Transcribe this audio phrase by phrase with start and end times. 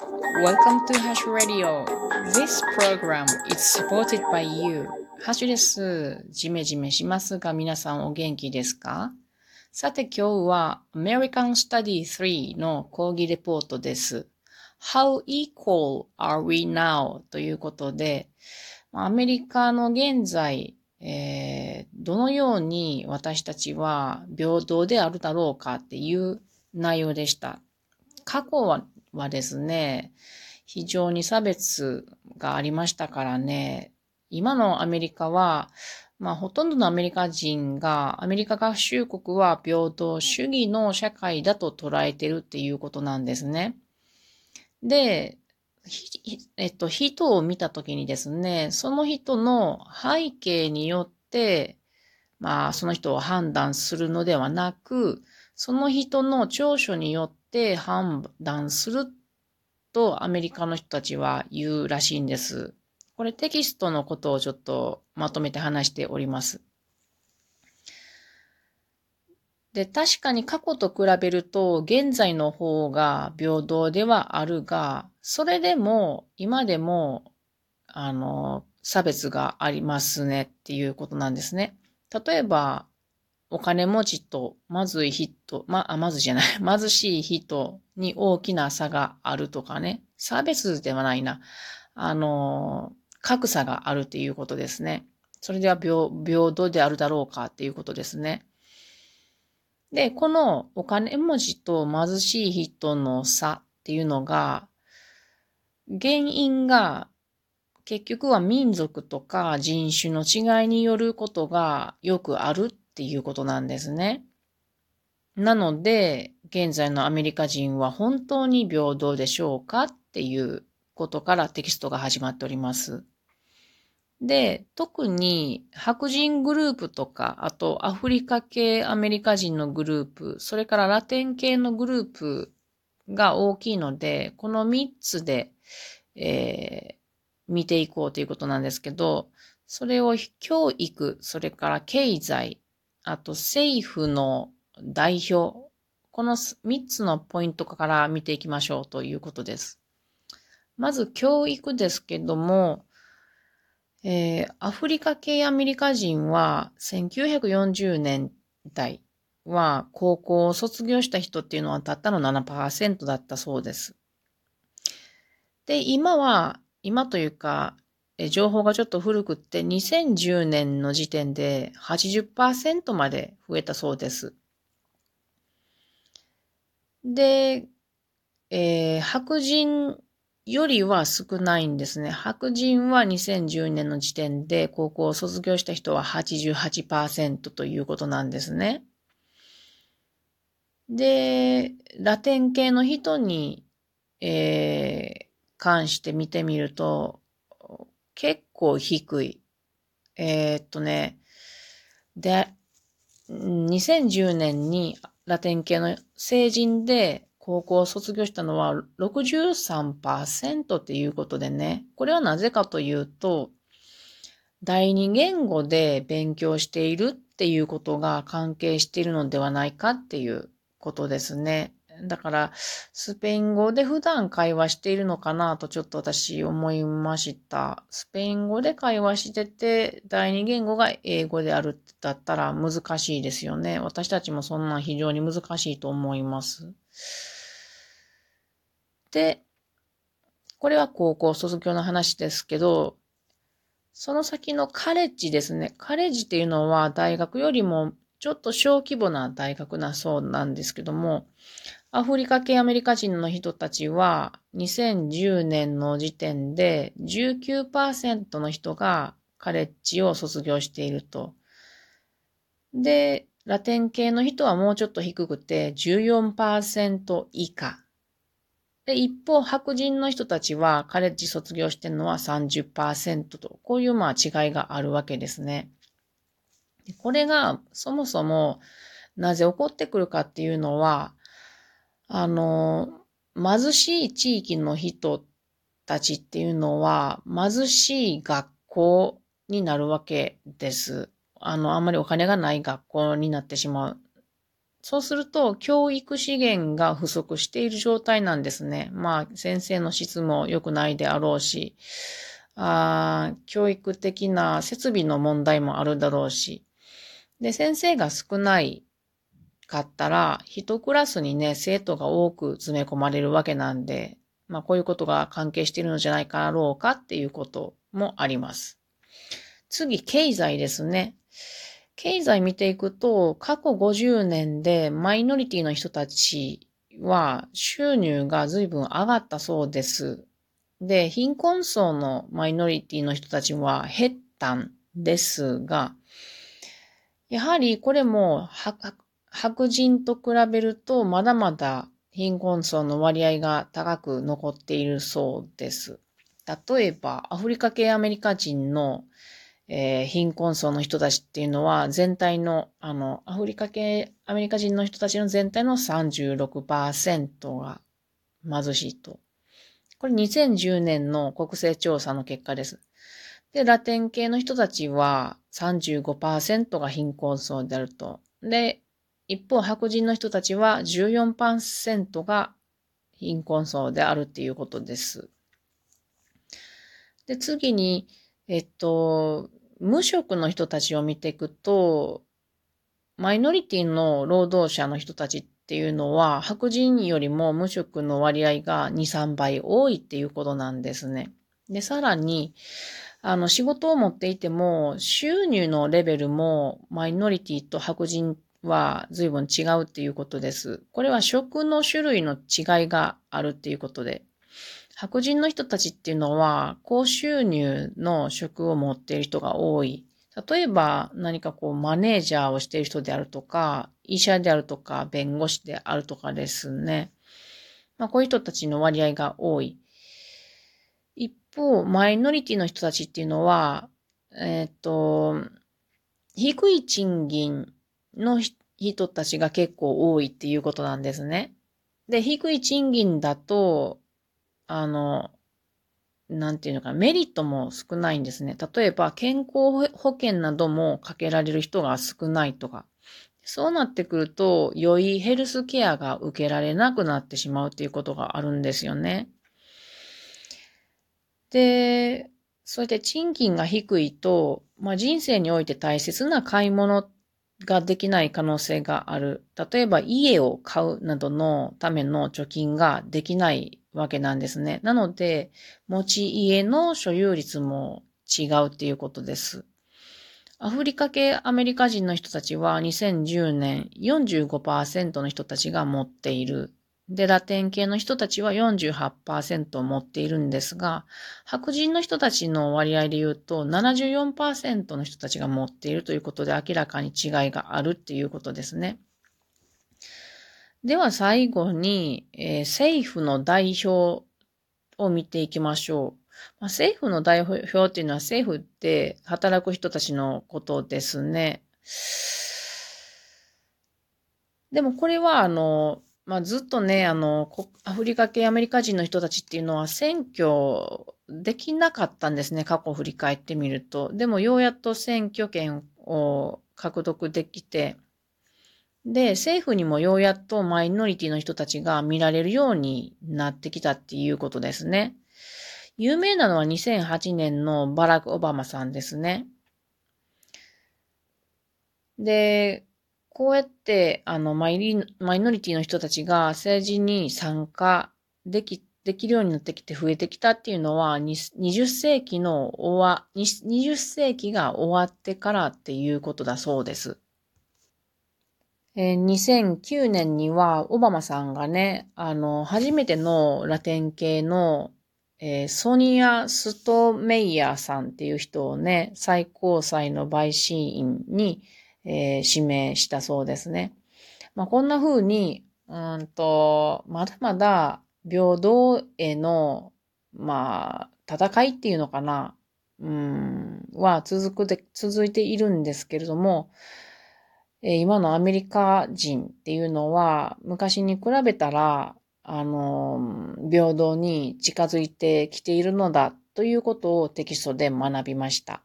[0.00, 1.84] Welcome to Hash Radio.
[2.32, 4.86] This program is supported by you.
[5.24, 6.24] ハッシュです。
[6.30, 9.10] ジメジメしますが皆さんお元気ですか？
[9.72, 14.28] さて今日は American Study 3の講義レポートです。
[14.80, 17.22] How equal are we now?
[17.32, 18.28] ということで、
[18.92, 26.40] アメリカの現在、えー、どのように私たちは平等であるだろうかっていう
[26.72, 27.58] 内容でした。
[28.24, 30.12] 過去ははですね、
[30.66, 32.06] 非常に差別
[32.36, 33.92] がありましたからね、
[34.30, 35.70] 今のアメリカは、
[36.18, 43.76] まあ、ほとんどのアメリカ人が、アメリカ合衆国は平等主義の社会だと捉えてるっていうことなんですね。
[44.82, 45.38] で、
[46.56, 51.78] えっと、人を見たときにですね、その人の背景によって、
[52.40, 55.22] まあ、その人を判断するのではなく、
[55.60, 59.06] その人の長所によって判断する
[59.92, 62.74] とアメリカの人たちは言うらしいんです。
[63.16, 66.62] これテキストのことをちょっとまとめて話しております。
[69.72, 77.32] で、確かに過去と比べると現在の方が平等ではあるが、それでも今でも、
[77.88, 81.76] あの、差別がありますねっていうことなんですね。
[82.24, 82.86] 例えば、
[83.50, 90.02] お金持ちとまずい人、ま、あ、まずじゃない、 貧しい人に大きな差があるとかね。
[90.16, 91.40] 差別ではないな。
[91.94, 95.06] あの、格差があるっていうことですね。
[95.40, 98.44] それでは平平等であるだろうかっていうことですね。
[99.92, 104.68] で、このお金持ちと貧しい人の差っていうのが、
[105.88, 107.08] 原因が
[107.86, 114.24] 結局は民族とか人種の違いによることがよくあるっていうことなんですね。
[115.36, 123.04] なので、現在のアメリカ人は本当に平等でしょうかっていうことからテキストが始まっております。
[124.20, 132.52] で、特に白人グループとか、あとアフリカ系アメリカ人のグループ、それからラテン系のグループ
[133.08, 135.52] が大きいので、この3つで、
[136.16, 136.96] えー、
[137.46, 139.28] 見ていこうということなんですけど、
[139.68, 142.58] それを教育、それから経済、
[143.08, 144.50] あと政府の
[144.82, 145.70] 代表、
[146.10, 149.80] この3つのポイントから見ていきましょうということです。
[150.76, 152.84] まず教育ですけども、
[154.04, 158.30] えー、アフリカ系アメリカ人は1940年
[158.74, 159.02] 代
[159.46, 163.96] は高校を卒業した人っていうのはたったの7%だったそうです。
[165.64, 167.74] で、今は、今というか、
[168.30, 174.34] 情報がちょっと古くって2010年の時点で80%まで増えたそうです。
[177.04, 177.68] で、
[178.50, 179.98] えー、白人
[180.46, 182.10] よりは少ないんですね。
[182.10, 188.82] 白人は2010年の時点で高校を卒業した人は88%ということなんですね。
[190.88, 193.64] で、ラテン系の人に、
[194.20, 195.26] えー、
[195.58, 197.20] 関して見てみると、
[198.18, 199.40] 結構低い。
[200.16, 201.20] えー、っとね、
[202.16, 202.48] で、
[203.30, 213.50] 2010年にラテン系の成人で高校を卒業したのは63%っていうことでね、これはなぜかというと、
[214.64, 220.50] 第二言語で勉強しているっていうことが関係しているのではないかっていう
[220.80, 221.72] ことですね。
[222.04, 222.52] だから、
[222.92, 227.84] スペイン語で普段会話しているのかなとちょっと私思いました。
[227.90, 233.78] スペイン語で会話してて、第二言語が英語であるってだったら難しいですよね。
[233.78, 236.72] 私たちもそんな非常に難しいと思います。
[239.10, 239.42] で、
[240.58, 242.96] これは高校卒業の話ですけど、
[243.92, 245.74] その先のカレッジですね。
[245.76, 251.28] カレッジっていうのは大学よりもちょっと小規模な大学なそうなんですけども、
[251.90, 261.34] アフリカ系アメリカ人の人たちは2010年の時点で19%の人がカレッジを卒業していると。
[262.74, 267.78] で、ラテン系の人はもうちょっと低くて14%以下。
[268.84, 275.70] で、一方、白人の人たちはカレッジ卒業してるのは30%と、こういうまあ違いがあるわけですね。
[276.94, 278.60] これがそもそも
[279.16, 281.14] なぜ起こってくるかっていうのは、
[282.06, 282.88] あの、
[283.36, 285.24] 貧しい地域の人
[285.86, 291.10] たちっていうのは、貧しい学校になるわけです。
[291.40, 293.98] あの、あんまりお金がない学校になってしまう。
[294.80, 298.90] そうすると、教育資源が不足している状態なんですね。
[298.92, 301.76] まあ、先生の質も良くないであろうし、
[302.54, 306.64] あ教育的な設備の問題もあるだろうし。
[307.40, 308.84] で、先生が少ない
[309.66, 314.18] かったら、一クラスにね、生徒が多く詰め込まれるわけなんで、
[314.48, 318.78] まあ、こういうことが関係しているのじゃないかろうかっていうこともあります。
[319.68, 321.16] 次、経済ですね。
[321.96, 326.68] 経済見ていくと、過去50年でマイノリティの人たち
[327.00, 330.24] は収入が随分上がったそうです。
[330.80, 335.94] で、貧困層のマイノリティの人たちは減ったんですが、
[337.28, 338.48] やはりこれも
[339.30, 346.00] 白人と比べるとまだまだ貧困層の割合が高く残っているそうです。
[346.68, 349.04] 例えば、アフリカ系アメリカ人の
[349.70, 357.82] えー、貧困層の人たちっていうのは全体の、あの、アフリカ系アメリカ人の人たちの全体の36%が
[358.50, 359.20] 貧しいと。
[359.98, 362.80] これ2010年の国勢調査の結果です。
[363.52, 368.20] で、ラテン系の人たちは35%が貧困層であると。
[368.42, 368.82] で、
[369.26, 372.54] 一方白人の人たちは14%が
[373.16, 375.28] 貧困層であるっていうことです。
[377.26, 378.06] で、次に、
[378.48, 379.50] えっと、
[379.80, 382.22] 無職の人たちを見ていくと、
[383.16, 391.32] マイノリティの労働者の人たちっていうのは、白人よりも無職の割合が2、3倍多いっていうことなんですね。
[391.68, 392.54] で、さらに、
[393.20, 400.82] あの、仕事を持っていても、収入のレベルもマイノリティと白人は随分違うっていうことです。
[400.92, 404.22] これは職の種類の違いがあるっていうことで、
[404.94, 410.04] 白人の人たちっていうのは、高収入の職を持っている人が多い。
[410.48, 417.10] 例えば何かこうマネージャーをしている人であるとか、医者であるとか、弁護士であるとかですね。
[417.96, 419.78] まあこういう人たちの割合が多い。
[421.18, 423.90] 一方、マイノリティの人たちっていうのは、
[424.32, 425.42] えっ、ー、と、
[426.36, 427.72] 低い賃金
[428.16, 428.40] の
[428.76, 431.52] 人たちが結構多いっていうことなんですね。
[432.08, 433.98] で、低い賃金だと、
[434.68, 435.30] あの、
[436.28, 438.56] なんていうのかメリットも少ないんですね。
[438.74, 442.86] 例えば、健康保険などもかけられる人が少ないとか。
[443.42, 449.30] そうなってくると、良いヘルスケアが受けられなくなってしまうっていうことがあるんですよね。
[451.50, 452.30] で、
[452.64, 457.08] それで賃金が低いと、まあ、人生において大切な買い物
[457.64, 459.44] ができない可能性がある。
[459.72, 464.80] 例えば家を買うなどのための貯金ができないわけなんですね。
[464.82, 465.50] なので、
[465.88, 469.64] 持ち家の所有率も違うっていうことです。
[470.60, 476.74] アフリカ系アメリカ人の人たちは2010年45%の人たちが持っている。
[477.08, 481.06] で、ラテン系の人たちは48%持っているんですが、
[481.44, 488.98] 白人の人たちの割合で言うと74%の人たちが持っているということで明らかに違いがあるっていうことですね。
[490.84, 494.24] では最後に、えー、政府の代表
[494.98, 496.28] を見ていきましょう。
[496.60, 501.62] まあ、政府の代表っていうのは政府って働く人たちのことですね。
[504.72, 507.50] でもこれはあの、まあ、ずっとね、あの、
[507.84, 512.64] アフリカ系アメリカ人の人たちっていうのは選挙できなかったんですね。
[512.64, 514.10] 過去を振り返ってみると。
[514.12, 517.96] でもようやっと選挙権を獲得できて、
[519.06, 525.16] で、政府にもようやっとマイノリティの人たちが見られるようになってきたっていうことですね。
[525.96, 529.46] 有名なのは2008年のバラク・オバマさんですね。
[532.18, 532.84] で、
[533.38, 538.10] こうやって、あのマイリ、マイノリティの人たちが政治に参加
[538.44, 547.20] でき、できるようになってきて増えてきたっていうのは、20世紀の終わ、20世紀が終わってからっていうことだそうです。
[548.96, 554.90] え、2009年には、オバマさんがね、あの、初めてのラテン系の、
[555.38, 561.62] えー、ソニア・ストメイヤーさんっていう人をね、最高裁の陪審員に、
[562.08, 563.92] えー、指名したそうですね。
[564.54, 569.92] まあ、こんな風に、うんと、まだまだ平等への、
[570.32, 572.54] まあ、戦いっていうのかな、
[572.98, 576.70] うん、は続くで、続いているんですけれども、
[577.82, 588.82] え今のアメリカ人っていうのは、昔に比べたら、あの、平等に近づいてきているのだということをテキストで学びました。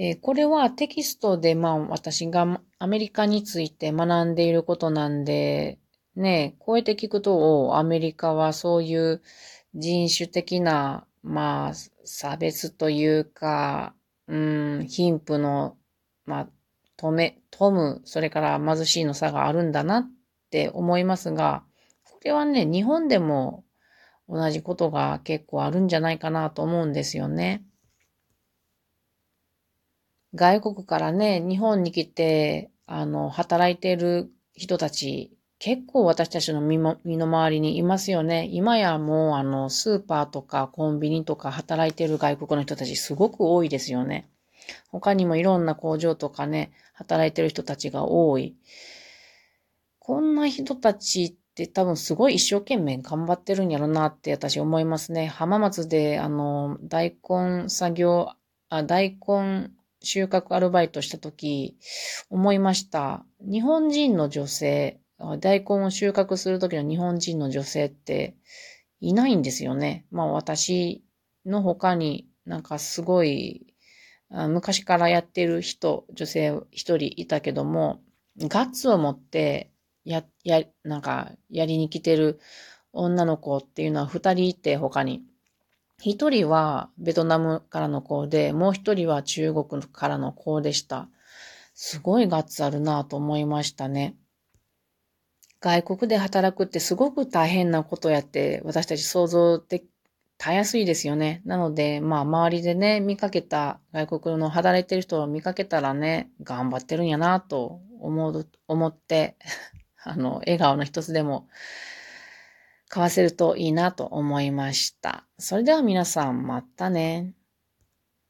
[0.00, 5.80] えー、これはテキストで、まあ私がアメリカについて学んでいることなんで、
[6.14, 9.22] ね、こうやって聞くと、アメリカはそういう
[9.74, 11.72] 人種的な、まあ、
[12.04, 13.94] 差別というか、
[14.28, 15.76] うん、貧富の、
[16.26, 16.48] まあ、
[16.96, 20.10] 止め、富む、それから貧しいの差があるんだなっ
[20.50, 21.64] て思いますが、
[22.04, 23.64] これはね、日本でも
[24.28, 27.64] 同じことが結構あるんじゃないかなと思うんですよね。
[30.34, 38.48] 外国からね、日本に来て、あの、働いている人たち、結構私たちの身も身の回りにいますよね。
[38.50, 44.28] 今やもう、あの、スーパーとかコンビニとか働いている外国の人たちすごく多いですよね。
[44.90, 48.54] 他にもいろんな工場とかね、働いてる人たちが多い。
[49.98, 55.26] こんな人たちって多分すごい一生懸命頑張ってるんやろなって私思いますね。
[55.26, 58.30] 浜松であの、大根作業、
[58.68, 59.70] あ大根
[60.02, 61.76] 収穫アルバイトした時、
[62.30, 63.24] 思いました。
[63.40, 65.00] 日本人の女性、
[65.40, 68.36] 大根を収穫する時の日本人の女性って
[69.00, 70.06] いないんですよね。
[70.10, 71.04] まあ私
[71.44, 73.74] の他になんかすごい
[74.30, 78.02] 昔からやってる人、女性一人いたけども、
[78.38, 79.72] ガッツを持って、
[80.04, 82.38] や、や、なんか、やりに来てる
[82.92, 85.22] 女の子っていうのは二人いて、他に。
[86.00, 91.08] 一人はベトナムからの子で、もう一人は中国からの子でした。
[91.74, 94.16] すごいガッツあるなと思いましたね。
[95.60, 99.82] 外国で働くってすごく大変なことやって私たち想像で
[100.38, 101.42] たやすいですよね。
[101.44, 109.36] なので、まあ、周りでね、見かけた、外国の働いてる人を見かけたらね、頑張ってるんやなと思う、思って、
[110.04, 111.48] あの、笑顔の一つでも
[112.88, 115.26] 買わせるといいなと思いました。
[115.38, 117.37] それでは皆さん、またね。